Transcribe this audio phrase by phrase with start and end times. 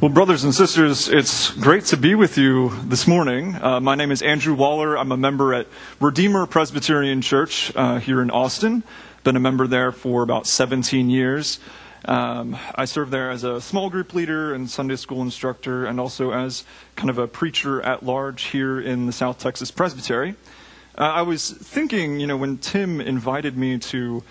[0.00, 3.54] Well, brothers and sisters, it's great to be with you this morning.
[3.56, 4.96] Uh, my name is Andrew Waller.
[4.96, 5.66] I'm a member at
[6.00, 8.82] Redeemer Presbyterian Church uh, here in Austin.
[9.24, 11.60] Been a member there for about 17 years.
[12.06, 16.32] Um, I serve there as a small group leader and Sunday school instructor, and also
[16.32, 16.64] as
[16.96, 20.34] kind of a preacher at large here in the South Texas Presbytery.
[20.96, 24.24] Uh, I was thinking, you know, when Tim invited me to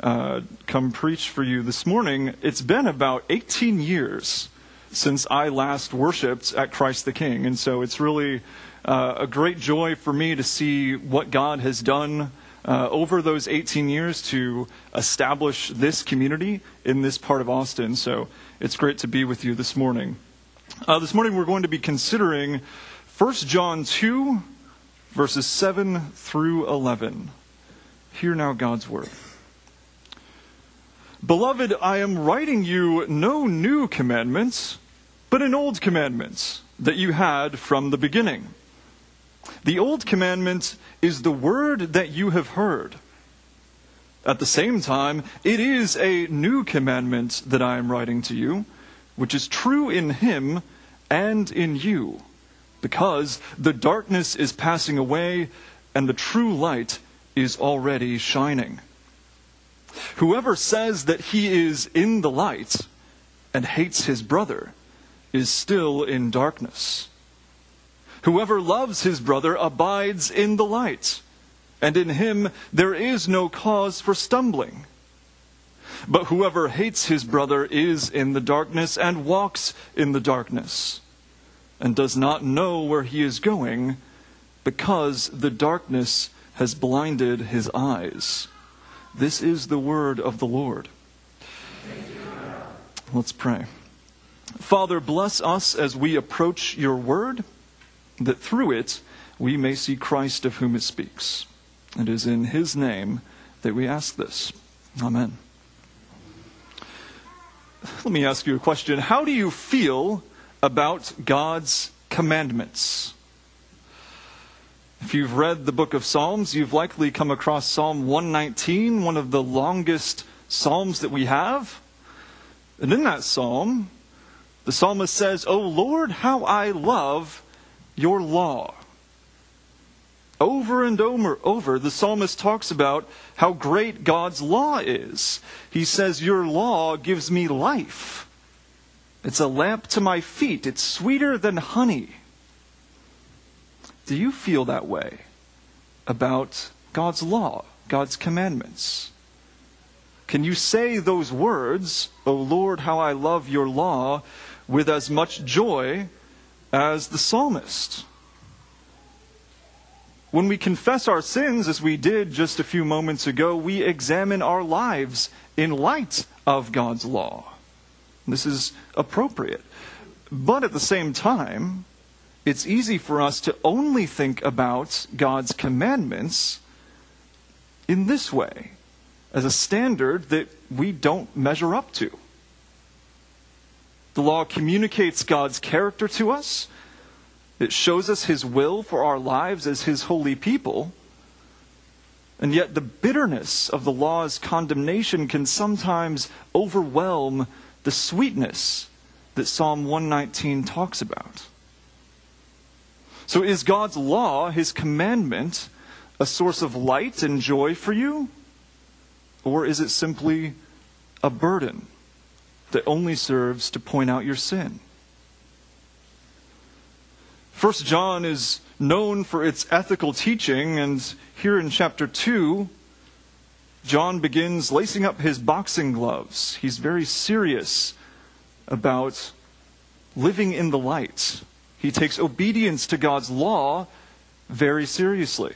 [0.00, 4.48] uh, come preach for you this morning, it's been about 18 years
[4.92, 7.46] since I last worshiped at Christ the King.
[7.46, 8.42] And so it's really
[8.84, 12.30] uh, a great joy for me to see what God has done
[12.64, 17.96] uh, over those 18 years to establish this community in this part of Austin.
[17.96, 18.28] So
[18.60, 20.16] it's great to be with you this morning.
[20.86, 22.60] Uh, this morning we're going to be considering
[23.18, 24.42] 1 John 2,
[25.10, 27.30] verses 7 through 11.
[28.12, 29.08] Hear now God's word.
[31.24, 34.78] Beloved, I am writing you no new commandments
[35.32, 38.48] but an old commandment that you had from the beginning.
[39.64, 42.96] The old commandment is the word that you have heard.
[44.26, 48.66] At the same time, it is a new commandment that I am writing to you,
[49.16, 50.60] which is true in him
[51.08, 52.20] and in you,
[52.82, 55.48] because the darkness is passing away
[55.94, 56.98] and the true light
[57.34, 58.82] is already shining.
[60.16, 62.76] Whoever says that he is in the light
[63.54, 64.74] and hates his brother,
[65.32, 67.08] is still in darkness.
[68.22, 71.22] Whoever loves his brother abides in the light,
[71.80, 74.86] and in him there is no cause for stumbling.
[76.06, 81.00] But whoever hates his brother is in the darkness and walks in the darkness,
[81.80, 83.96] and does not know where he is going,
[84.64, 88.46] because the darkness has blinded his eyes.
[89.14, 90.88] This is the word of the Lord.
[93.12, 93.66] Let's pray.
[94.58, 97.44] Father, bless us as we approach your word,
[98.18, 99.00] that through it
[99.38, 101.46] we may see Christ of whom it speaks.
[101.98, 103.20] It is in his name
[103.62, 104.52] that we ask this.
[105.02, 105.38] Amen.
[108.04, 108.98] Let me ask you a question.
[108.98, 110.22] How do you feel
[110.62, 113.14] about God's commandments?
[115.00, 119.32] If you've read the book of Psalms, you've likely come across Psalm 119, one of
[119.32, 121.80] the longest Psalms that we have.
[122.80, 123.90] And in that Psalm,
[124.64, 127.42] the psalmist says, O Lord, how I love
[127.96, 128.74] your law.
[130.40, 135.40] Over and over, over, the psalmist talks about how great God's law is.
[135.70, 138.28] He says, Your law gives me life.
[139.24, 140.66] It's a lamp to my feet.
[140.66, 142.16] It's sweeter than honey.
[144.06, 145.18] Do you feel that way
[146.06, 149.12] about God's law, God's commandments?
[150.26, 154.22] Can you say those words, O Lord, how I love your law,
[154.68, 156.08] with as much joy
[156.72, 158.04] as the psalmist.
[160.30, 164.40] When we confess our sins, as we did just a few moments ago, we examine
[164.40, 167.52] our lives in light of God's law.
[168.26, 169.62] This is appropriate.
[170.30, 171.84] But at the same time,
[172.46, 176.60] it's easy for us to only think about God's commandments
[177.86, 178.70] in this way,
[179.34, 182.10] as a standard that we don't measure up to.
[184.14, 186.68] The law communicates God's character to us.
[187.58, 190.92] It shows us His will for our lives as His holy people.
[192.38, 197.46] And yet, the bitterness of the law's condemnation can sometimes overwhelm
[197.84, 198.88] the sweetness
[199.34, 201.46] that Psalm 119 talks about.
[203.26, 205.68] So, is God's law, His commandment,
[206.20, 208.28] a source of light and joy for you?
[209.44, 210.54] Or is it simply
[211.22, 211.86] a burden?
[212.72, 214.80] That only serves to point out your sin.
[217.52, 222.68] First John is known for its ethical teaching, and here in chapter 2,
[223.84, 226.56] John begins lacing up his boxing gloves.
[226.56, 227.94] He's very serious
[228.66, 229.32] about
[230.16, 231.42] living in the light.
[231.78, 233.86] He takes obedience to God's law
[234.48, 235.54] very seriously.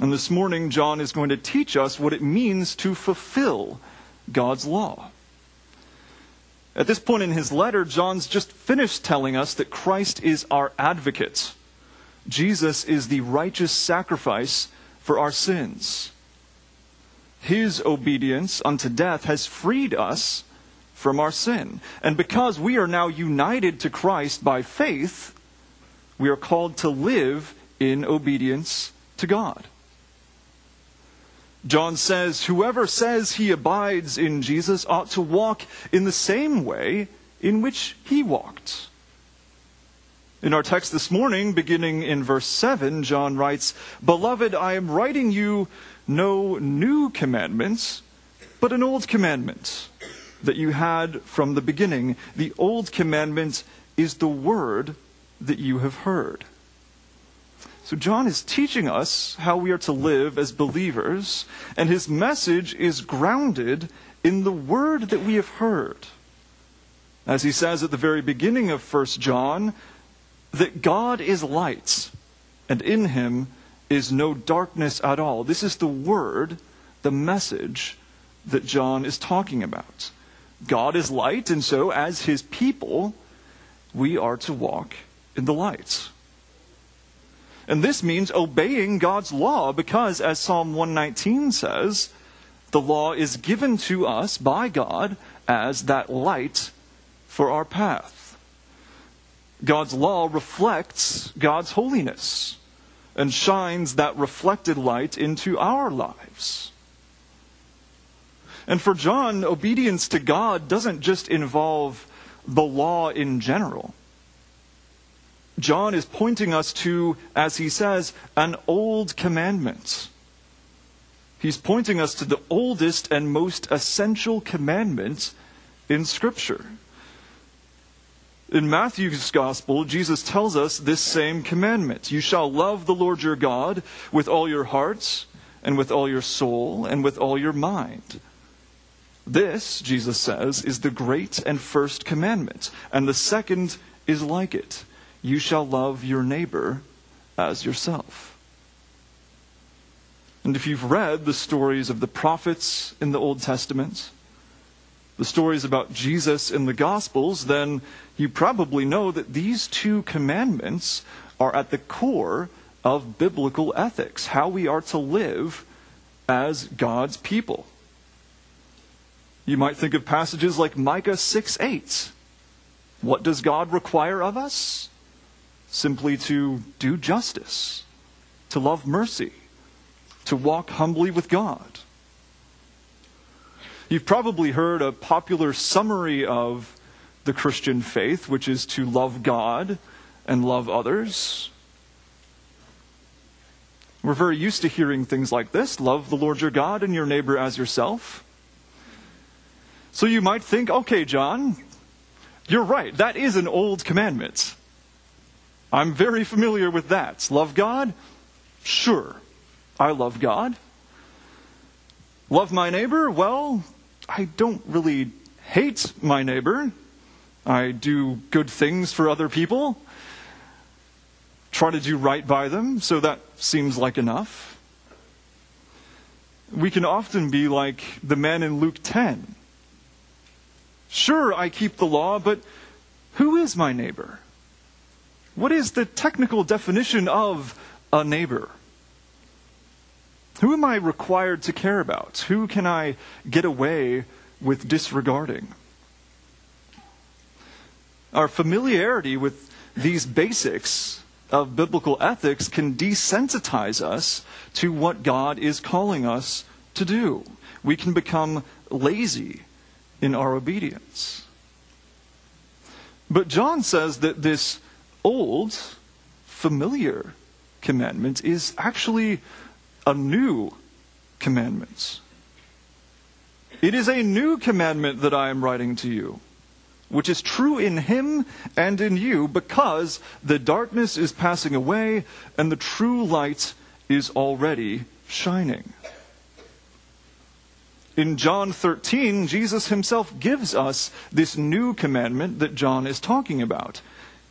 [0.00, 3.80] And this morning, John is going to teach us what it means to fulfill
[4.32, 5.10] God's law.
[6.76, 10.72] At this point in his letter, John's just finished telling us that Christ is our
[10.78, 11.52] advocate.
[12.28, 14.68] Jesus is the righteous sacrifice
[15.00, 16.12] for our sins.
[17.40, 20.44] His obedience unto death has freed us
[20.94, 21.80] from our sin.
[22.02, 25.34] And because we are now united to Christ by faith,
[26.18, 29.64] we are called to live in obedience to God.
[31.66, 35.62] John says, Whoever says he abides in Jesus ought to walk
[35.92, 37.08] in the same way
[37.40, 38.88] in which he walked.
[40.42, 45.30] In our text this morning, beginning in verse 7, John writes, Beloved, I am writing
[45.30, 45.68] you
[46.08, 48.00] no new commandments,
[48.58, 49.88] but an old commandment
[50.42, 52.16] that you had from the beginning.
[52.34, 53.64] The old commandment
[53.98, 54.96] is the word
[55.42, 56.46] that you have heard.
[57.90, 61.44] So, John is teaching us how we are to live as believers,
[61.76, 63.88] and his message is grounded
[64.22, 66.06] in the word that we have heard.
[67.26, 69.74] As he says at the very beginning of 1 John,
[70.52, 72.12] that God is light,
[72.68, 73.48] and in him
[73.88, 75.42] is no darkness at all.
[75.42, 76.58] This is the word,
[77.02, 77.98] the message
[78.46, 80.12] that John is talking about.
[80.64, 83.16] God is light, and so as his people,
[83.92, 84.94] we are to walk
[85.34, 86.08] in the light.
[87.70, 92.12] And this means obeying God's law because, as Psalm 119 says,
[92.72, 96.72] the law is given to us by God as that light
[97.28, 98.36] for our path.
[99.64, 102.56] God's law reflects God's holiness
[103.14, 106.72] and shines that reflected light into our lives.
[108.66, 112.04] And for John, obedience to God doesn't just involve
[112.48, 113.94] the law in general.
[115.60, 120.08] John is pointing us to, as he says, an old commandment.
[121.38, 125.32] He's pointing us to the oldest and most essential commandment
[125.88, 126.66] in Scripture.
[128.50, 133.36] In Matthew's Gospel, Jesus tells us this same commandment You shall love the Lord your
[133.36, 135.26] God with all your heart,
[135.62, 138.20] and with all your soul, and with all your mind.
[139.26, 143.76] This, Jesus says, is the great and first commandment, and the second
[144.06, 144.84] is like it
[145.22, 146.82] you shall love your neighbor
[147.36, 148.38] as yourself.
[150.44, 154.10] And if you've read the stories of the prophets in the Old Testament,
[155.18, 157.82] the stories about Jesus in the Gospels, then
[158.16, 161.04] you probably know that these two commandments
[161.38, 162.48] are at the core
[162.82, 165.66] of biblical ethics, how we are to live
[166.26, 167.66] as God's people.
[169.44, 172.12] You might think of passages like Micah 6 8.
[173.02, 174.88] What does God require of us?
[175.70, 177.84] Simply to do justice,
[178.50, 179.32] to love mercy,
[180.24, 181.78] to walk humbly with God.
[183.88, 186.76] You've probably heard a popular summary of
[187.24, 189.78] the Christian faith, which is to love God
[190.26, 191.50] and love others.
[194.02, 197.06] We're very used to hearing things like this love the Lord your God and your
[197.06, 198.24] neighbor as yourself.
[199.92, 201.56] So you might think, okay, John,
[202.48, 202.96] you're right.
[202.96, 204.54] That is an old commandment.
[205.72, 207.28] I'm very familiar with that.
[207.30, 207.92] Love God?
[208.62, 209.16] Sure.
[209.78, 210.56] I love God.
[212.28, 213.10] Love my neighbor?
[213.10, 213.64] Well,
[214.08, 215.10] I don't really
[215.46, 216.72] hate my neighbor.
[217.46, 219.80] I do good things for other people.
[221.50, 224.58] Try to do right by them, so that seems like enough.
[226.54, 229.34] We can often be like the man in Luke 10.
[230.88, 232.40] Sure, I keep the law, but
[233.14, 234.18] who is my neighbor?
[235.34, 237.58] What is the technical definition of
[237.92, 238.50] a neighbor?
[240.40, 242.24] Who am I required to care about?
[242.28, 242.96] Who can I
[243.28, 244.04] get away
[244.40, 245.48] with disregarding?
[248.12, 255.60] Our familiarity with these basics of biblical ethics can desensitize us to what God is
[255.60, 257.24] calling us to do.
[257.62, 259.42] We can become lazy
[260.00, 261.26] in our obedience.
[263.10, 264.60] But John says that this
[265.04, 265.58] old,
[266.26, 267.14] familiar
[267.60, 269.20] commandment is actually
[269.86, 270.52] a new
[271.18, 272.00] commandment.
[273.62, 276.20] It is a new commandment that I am writing to you,
[276.88, 278.24] which is true in him
[278.56, 282.04] and in you, because the darkness is passing away
[282.38, 283.52] and the true light
[283.88, 285.72] is already shining.
[287.96, 293.82] In John 13, Jesus himself gives us this new commandment that John is talking about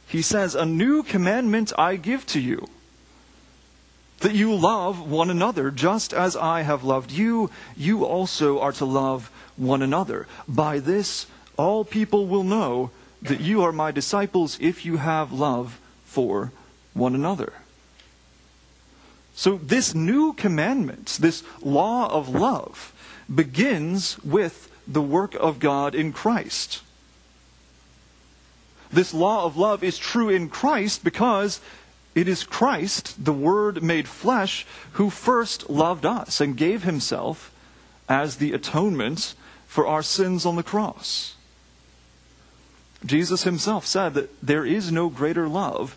[0.09, 2.67] he says, A new commandment I give to you,
[4.19, 8.85] that you love one another, just as I have loved you, you also are to
[8.85, 10.27] love one another.
[10.47, 12.89] By this, all people will know
[13.21, 16.51] that you are my disciples if you have love for
[16.93, 17.53] one another.
[19.35, 22.93] So, this new commandment, this law of love,
[23.33, 26.81] begins with the work of God in Christ.
[28.91, 31.61] This law of love is true in Christ because
[32.15, 37.53] it is Christ, the Word made flesh, who first loved us and gave himself
[38.07, 39.35] as the atonement
[39.67, 41.35] for our sins on the cross.
[43.05, 45.95] Jesus himself said that there is no greater love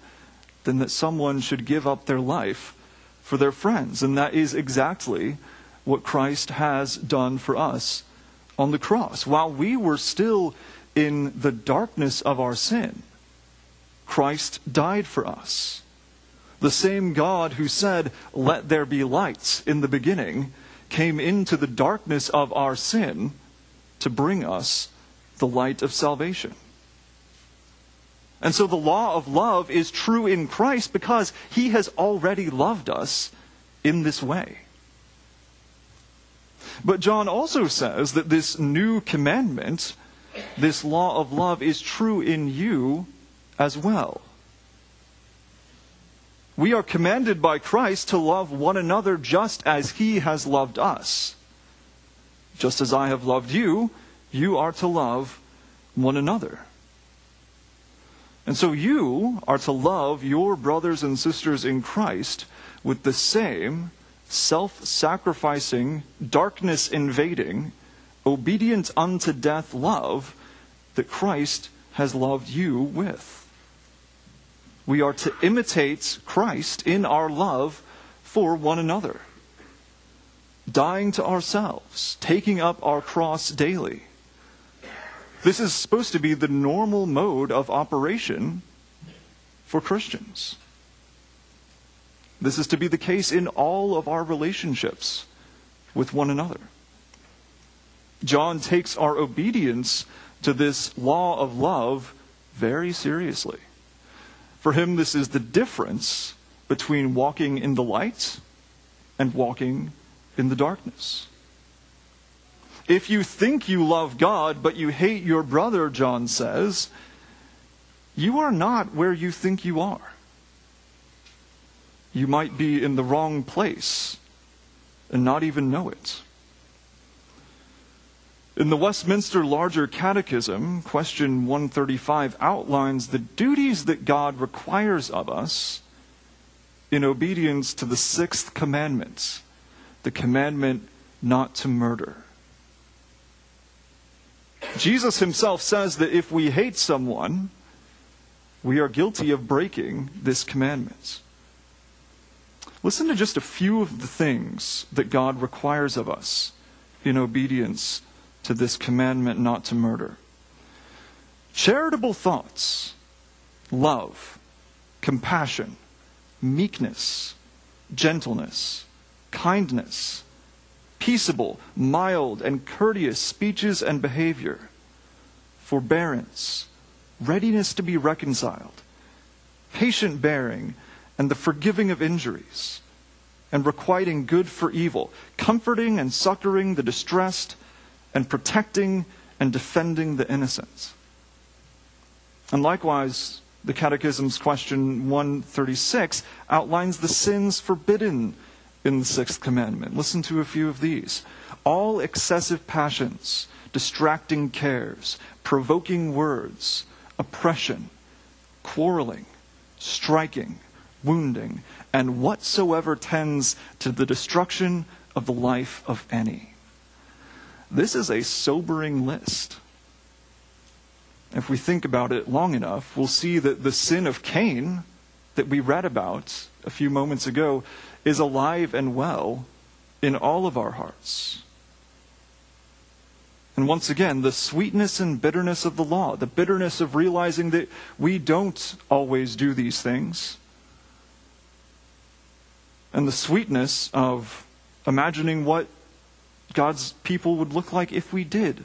[0.64, 2.74] than that someone should give up their life
[3.22, 4.02] for their friends.
[4.02, 5.38] And that is exactly
[5.84, 8.04] what Christ has done for us
[8.58, 9.26] on the cross.
[9.26, 10.54] While we were still
[10.94, 13.02] in the darkness of our sin,
[14.06, 15.82] Christ died for us.
[16.60, 20.52] The same God who said, Let there be lights in the beginning,
[20.88, 23.32] came into the darkness of our sin
[23.98, 24.88] to bring us
[25.38, 26.54] the light of salvation.
[28.42, 32.90] And so the law of love is true in Christ because he has already loved
[32.90, 33.30] us
[33.84, 34.58] in this way.
[36.84, 39.94] But John also says that this new commandment,
[40.56, 43.06] this law of love, is true in you
[43.58, 44.22] as well.
[46.56, 51.34] We are commanded by Christ to love one another just as he has loved us.
[52.58, 53.90] Just as I have loved you,
[54.30, 55.40] you are to love
[55.94, 56.60] one another.
[58.46, 62.44] And so you are to love your brothers and sisters in Christ
[62.82, 63.92] with the same
[64.28, 67.72] self sacrificing, darkness invading,
[68.24, 70.34] obedient unto death love
[70.94, 73.48] that Christ has loved you with.
[74.86, 77.82] We are to imitate Christ in our love
[78.22, 79.20] for one another,
[80.70, 84.02] dying to ourselves, taking up our cross daily
[85.42, 88.62] this is supposed to be the normal mode of operation
[89.66, 90.56] for Christians.
[92.40, 95.26] This is to be the case in all of our relationships
[95.94, 96.60] with one another.
[98.24, 100.06] John takes our obedience
[100.42, 102.14] to this law of love
[102.54, 103.58] very seriously.
[104.60, 106.34] For him, this is the difference
[106.68, 108.40] between walking in the light
[109.18, 109.92] and walking
[110.36, 111.26] in the darkness.
[112.88, 116.90] If you think you love God, but you hate your brother, John says,
[118.14, 120.12] you are not where you think you are.
[122.12, 124.18] You might be in the wrong place
[125.10, 126.20] and not even know it.
[128.62, 135.82] In the Westminster Larger Catechism, question 135 outlines the duties that God requires of us
[136.88, 139.42] in obedience to the sixth commandment,
[140.04, 140.88] the commandment
[141.20, 142.18] not to murder.
[144.76, 147.50] Jesus himself says that if we hate someone,
[148.62, 151.20] we are guilty of breaking this commandment.
[152.84, 156.52] Listen to just a few of the things that God requires of us
[157.04, 158.02] in obedience
[158.44, 160.16] to this commandment not to murder.
[161.54, 162.94] Charitable thoughts,
[163.70, 164.38] love,
[165.00, 165.76] compassion,
[166.40, 167.34] meekness,
[167.94, 168.84] gentleness,
[169.30, 170.24] kindness
[171.02, 174.68] peaceable, mild, and courteous speeches and behavior,
[175.58, 176.68] forbearance,
[177.20, 178.82] readiness to be reconciled,
[179.72, 180.74] patient bearing,
[181.18, 182.80] and the forgiving of injuries,
[183.50, 187.56] and requiting good for evil, comforting and succoring the distressed,
[188.14, 189.04] and protecting
[189.40, 190.92] and defending the innocent.
[192.52, 198.34] And likewise, the Catechism's question 136 outlines the sins forbidden
[198.84, 199.96] in the sixth commandment.
[199.96, 201.24] Listen to a few of these.
[201.64, 206.84] All excessive passions, distracting cares, provoking words,
[207.18, 207.88] oppression,
[208.62, 209.26] quarreling,
[209.78, 210.58] striking,
[211.04, 216.51] wounding, and whatsoever tends to the destruction of the life of any.
[217.72, 219.56] This is a sobering list.
[221.34, 224.84] If we think about it long enough, we'll see that the sin of Cain
[225.36, 227.64] that we read about a few moments ago
[228.04, 229.46] is alive and well
[230.02, 231.42] in all of our hearts.
[233.56, 237.70] And once again, the sweetness and bitterness of the law, the bitterness of realizing that
[237.98, 240.36] we don't always do these things,
[242.92, 244.46] and the sweetness of
[244.86, 245.66] imagining what
[246.54, 248.64] God's people would look like if we did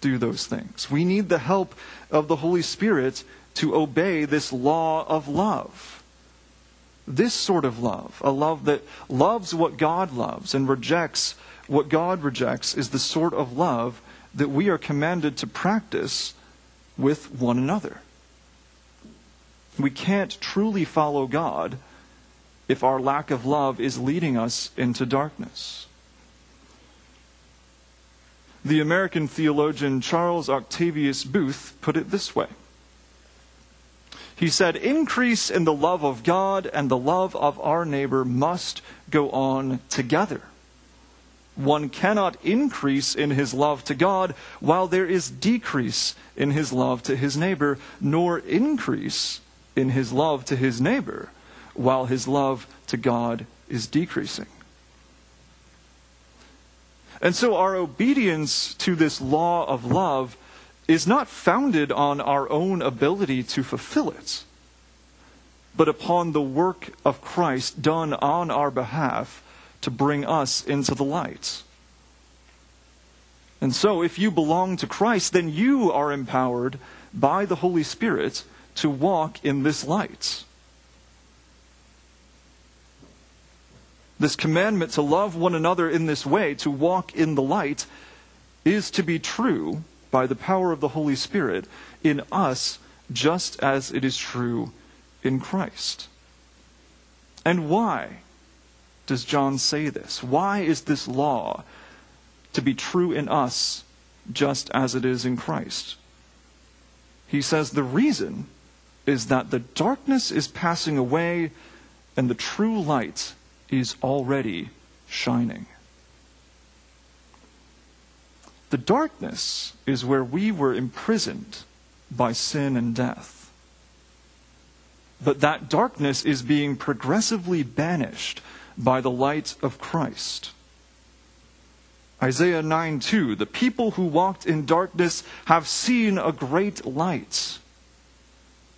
[0.00, 0.90] do those things.
[0.90, 1.74] We need the help
[2.10, 3.24] of the Holy Spirit
[3.54, 6.02] to obey this law of love.
[7.06, 11.34] This sort of love, a love that loves what God loves and rejects
[11.66, 14.02] what God rejects, is the sort of love
[14.34, 16.34] that we are commanded to practice
[16.98, 18.00] with one another.
[19.78, 21.78] We can't truly follow God
[22.68, 25.86] if our lack of love is leading us into darkness.
[28.64, 32.46] The American theologian Charles Octavius Boothe put it this way
[34.36, 38.82] he said, Increase in the love of God and the love of our neighbor must
[39.10, 40.42] go on together.
[41.54, 47.02] One cannot increase in his love to God while there is decrease in his love
[47.04, 49.40] to his neighbor, nor increase
[49.76, 51.30] in his love to his neighbor
[51.74, 54.46] while his love to God is decreasing.
[57.24, 60.36] And so our obedience to this law of love
[60.86, 64.44] is not founded on our own ability to fulfill it,
[65.74, 69.42] but upon the work of Christ done on our behalf
[69.80, 71.62] to bring us into the light.
[73.58, 76.78] And so, if you belong to Christ, then you are empowered
[77.14, 80.44] by the Holy Spirit to walk in this light.
[84.18, 87.86] This commandment to love one another in this way, to walk in the light,
[88.64, 91.66] is to be true by the power of the Holy Spirit
[92.02, 92.78] in us,
[93.12, 94.72] just as it is true
[95.22, 96.08] in Christ.
[97.44, 98.18] And why
[99.06, 100.22] does John say this?
[100.22, 101.64] Why is this law
[102.52, 103.84] to be true in us,
[104.32, 105.96] just as it is in Christ?
[107.26, 108.46] He says the reason
[109.06, 111.50] is that the darkness is passing away
[112.16, 113.34] and the true light
[113.78, 114.70] is already
[115.08, 115.66] shining.
[118.70, 121.58] The darkness is where we were imprisoned
[122.10, 123.52] by sin and death.
[125.22, 128.40] But that darkness is being progressively banished
[128.76, 130.50] by the light of Christ.
[132.22, 137.58] Isaiah 9 2 The people who walked in darkness have seen a great light.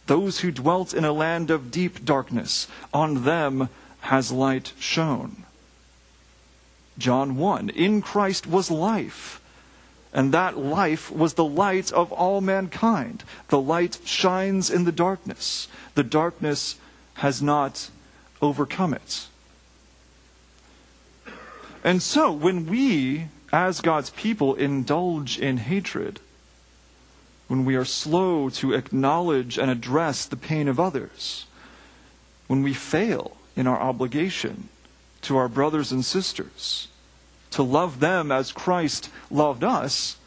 [0.07, 3.69] Those who dwelt in a land of deep darkness, on them
[4.07, 5.45] has light shone.
[6.97, 9.41] John 1 In Christ was life,
[10.13, 13.25] and that life was the light of all mankind.
[13.49, 16.77] The light shines in the darkness, the darkness
[17.15, 17.91] has not
[18.41, 19.27] overcome it.
[21.83, 26.21] And so, when we, as God's people, indulge in hatred,
[27.49, 31.47] when we are slow to acknowledge and address the pain of others,
[32.49, 34.69] when we fail in our obligation
[35.23, 36.89] to our brothers and sisters,
[37.51, 40.19] to love them as Christ loved us,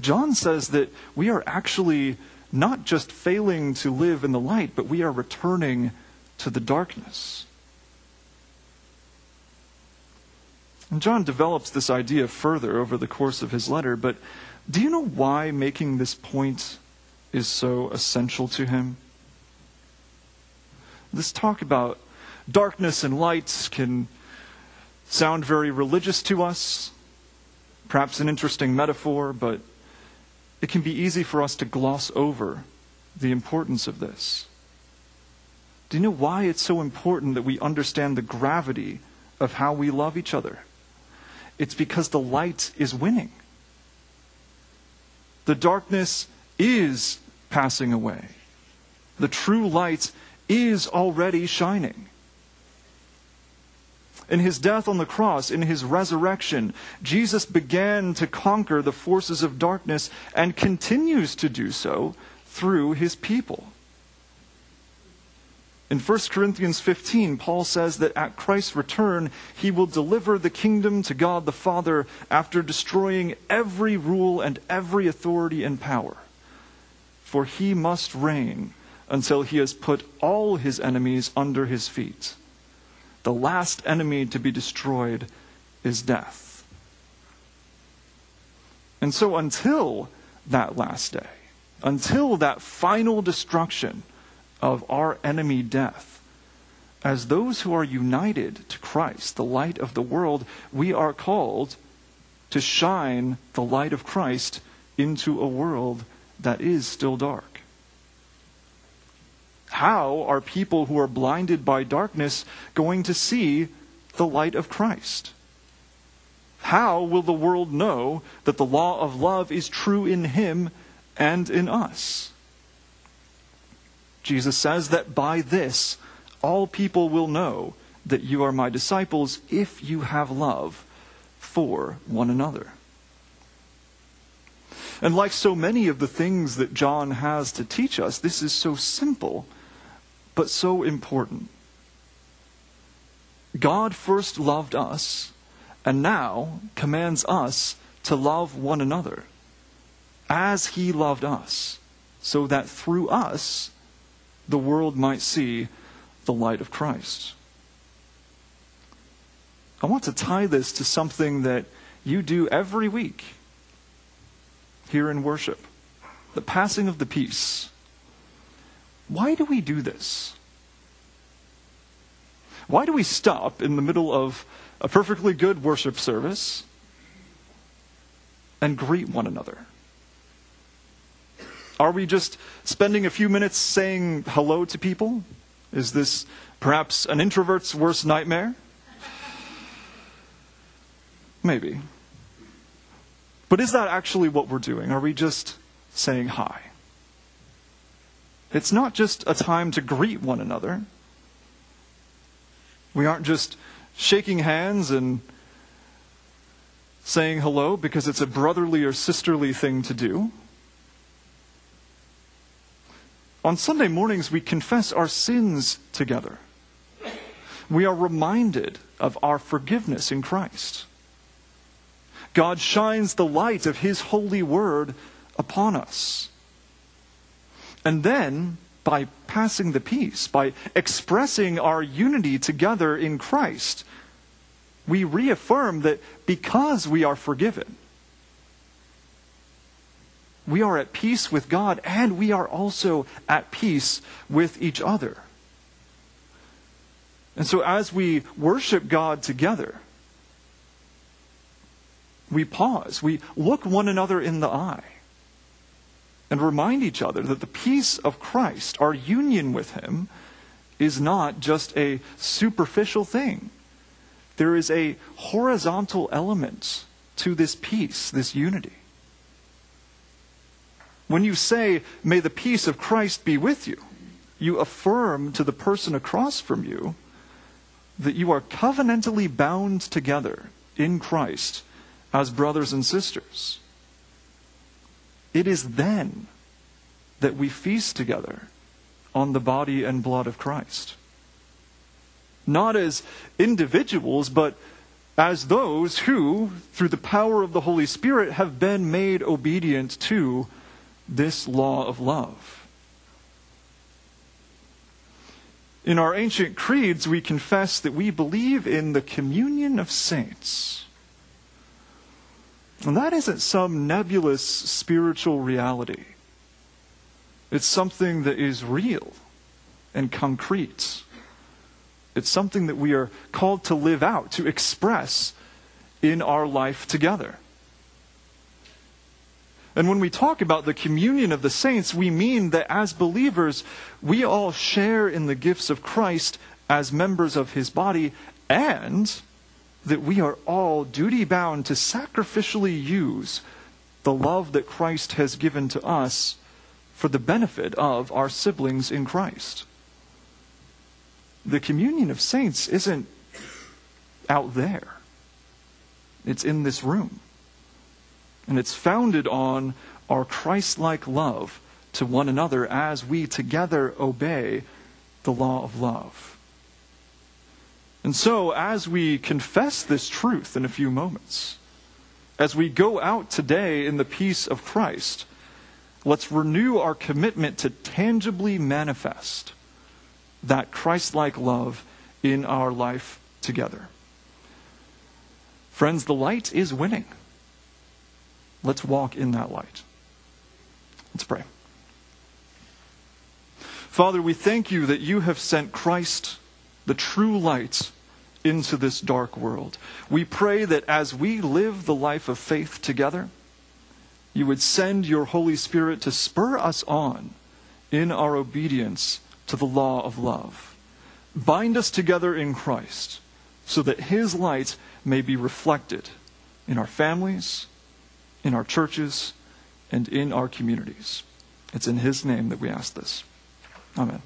[0.00, 2.16] John says that we are actually
[2.52, 5.92] not just failing to live in the light, but we are returning
[6.38, 7.46] to the darkness.
[10.90, 14.16] And John develops this idea further over the course of his letter, but
[14.68, 16.78] do you know why making this point
[17.32, 18.96] is so essential to him?
[21.12, 21.98] This talk about
[22.50, 24.08] darkness and light can
[25.08, 26.90] sound very religious to us,
[27.88, 29.60] perhaps an interesting metaphor, but
[30.60, 32.64] it can be easy for us to gloss over
[33.16, 34.46] the importance of this.
[35.88, 39.00] Do you know why it's so important that we understand the gravity
[39.40, 40.60] of how we love each other?
[41.58, 43.32] It's because the light is winning.
[45.46, 47.18] The darkness is
[47.50, 48.28] passing away.
[49.18, 50.12] The true light
[50.48, 52.06] is already shining.
[54.30, 59.42] In his death on the cross, in his resurrection, Jesus began to conquer the forces
[59.42, 62.14] of darkness and continues to do so
[62.46, 63.66] through his people.
[65.90, 71.02] In 1 Corinthians 15, Paul says that at Christ's return, he will deliver the kingdom
[71.02, 76.16] to God the Father after destroying every rule and every authority and power.
[77.24, 78.74] For he must reign
[79.08, 82.34] until he has put all his enemies under his feet.
[83.22, 85.26] The last enemy to be destroyed
[85.84, 86.64] is death.
[89.00, 90.08] And so, until
[90.46, 91.28] that last day,
[91.82, 94.02] until that final destruction
[94.60, 96.20] of our enemy death,
[97.02, 101.76] as those who are united to Christ, the light of the world, we are called
[102.50, 104.60] to shine the light of Christ
[104.98, 106.04] into a world
[106.38, 107.49] that is still dark.
[109.70, 113.68] How are people who are blinded by darkness going to see
[114.16, 115.32] the light of Christ?
[116.62, 120.70] How will the world know that the law of love is true in him
[121.16, 122.32] and in us?
[124.22, 125.96] Jesus says that by this
[126.42, 130.84] all people will know that you are my disciples if you have love
[131.38, 132.72] for one another.
[135.02, 138.52] And like so many of the things that John has to teach us, this is
[138.52, 139.46] so simple
[140.40, 141.50] but so important.
[143.58, 145.32] God first loved us
[145.84, 149.24] and now commands us to love one another
[150.30, 151.78] as he loved us,
[152.22, 153.70] so that through us
[154.48, 155.68] the world might see
[156.24, 157.34] the light of Christ.
[159.82, 161.66] I want to tie this to something that
[162.02, 163.24] you do every week
[164.88, 165.66] here in worship
[166.32, 167.69] the passing of the peace.
[169.10, 170.34] Why do we do this?
[172.68, 174.46] Why do we stop in the middle of
[174.80, 176.62] a perfectly good worship service
[178.60, 179.66] and greet one another?
[181.80, 185.24] Are we just spending a few minutes saying hello to people?
[185.72, 186.24] Is this
[186.60, 188.54] perhaps an introvert's worst nightmare?
[191.42, 191.80] Maybe.
[193.48, 194.92] But is that actually what we're doing?
[194.92, 195.56] Are we just
[195.92, 196.69] saying hi?
[198.52, 200.82] It's not just a time to greet one another.
[202.94, 203.56] We aren't just
[203.96, 205.20] shaking hands and
[207.04, 210.32] saying hello because it's a brotherly or sisterly thing to do.
[213.44, 216.38] On Sunday mornings, we confess our sins together.
[217.70, 220.86] We are reminded of our forgiveness in Christ.
[222.34, 224.94] God shines the light of His holy word
[225.38, 226.29] upon us.
[227.84, 233.84] And then, by passing the peace, by expressing our unity together in Christ,
[234.86, 237.76] we reaffirm that because we are forgiven,
[240.46, 245.18] we are at peace with God and we are also at peace with each other.
[247.36, 249.76] And so, as we worship God together,
[252.30, 254.84] we pause, we look one another in the eye,
[256.30, 260.08] and remind each other that the peace of Christ, our union with Him,
[260.78, 263.50] is not just a superficial thing.
[264.36, 266.84] There is a horizontal element
[267.16, 268.72] to this peace, this unity.
[271.08, 273.76] When you say, May the peace of Christ be with you,
[274.38, 276.94] you affirm to the person across from you
[277.98, 281.62] that you are covenantally bound together in Christ
[282.14, 283.59] as brothers and sisters.
[285.32, 286.26] It is then
[287.20, 288.48] that we feast together
[289.14, 290.94] on the body and blood of Christ.
[292.46, 293.02] Not as
[293.38, 294.56] individuals, but
[295.16, 300.46] as those who, through the power of the Holy Spirit, have been made obedient to
[301.08, 302.66] this law of love.
[305.84, 310.84] In our ancient creeds, we confess that we believe in the communion of saints.
[312.86, 316.04] And that isn't some nebulous spiritual reality.
[317.50, 319.12] It's something that is real
[319.94, 321.02] and concrete.
[322.14, 325.32] It's something that we are called to live out, to express
[326.00, 327.36] in our life together.
[329.76, 333.62] And when we talk about the communion of the saints, we mean that as believers,
[334.02, 336.38] we all share in the gifts of Christ
[336.68, 338.12] as members of his body,
[338.48, 339.20] and
[339.84, 343.40] that we are all duty bound to sacrificially use
[344.02, 346.36] the love that Christ has given to us
[346.94, 349.64] for the benefit of our siblings in Christ.
[351.44, 353.06] The communion of saints isn't
[354.28, 354.96] out there,
[356.26, 357.20] it's in this room.
[358.46, 359.74] And it's founded on
[360.08, 361.60] our Christ like love
[361.92, 364.64] to one another as we together obey
[365.22, 366.36] the law of love.
[368.02, 371.58] And so, as we confess this truth in a few moments,
[372.38, 375.26] as we go out today in the peace of Christ,
[376.04, 379.52] let's renew our commitment to tangibly manifest
[380.42, 381.84] that Christ like love
[382.22, 383.88] in our life together.
[385.70, 387.04] Friends, the light is winning.
[388.62, 389.82] Let's walk in that light.
[391.14, 391.44] Let's pray.
[393.58, 396.36] Father, we thank you that you have sent Christ,
[396.90, 397.92] the true light,
[398.42, 399.78] into this dark world.
[400.10, 403.28] We pray that as we live the life of faith together,
[404.34, 407.30] you would send your Holy Spirit to spur us on
[407.92, 410.74] in our obedience to the law of love.
[411.36, 413.20] Bind us together in Christ
[413.66, 414.74] so that his light
[415.04, 416.10] may be reflected
[416.66, 417.66] in our families,
[418.42, 419.32] in our churches,
[419.92, 421.22] and in our communities.
[421.72, 423.22] It's in His name that we ask this.
[423.96, 424.22] Amen.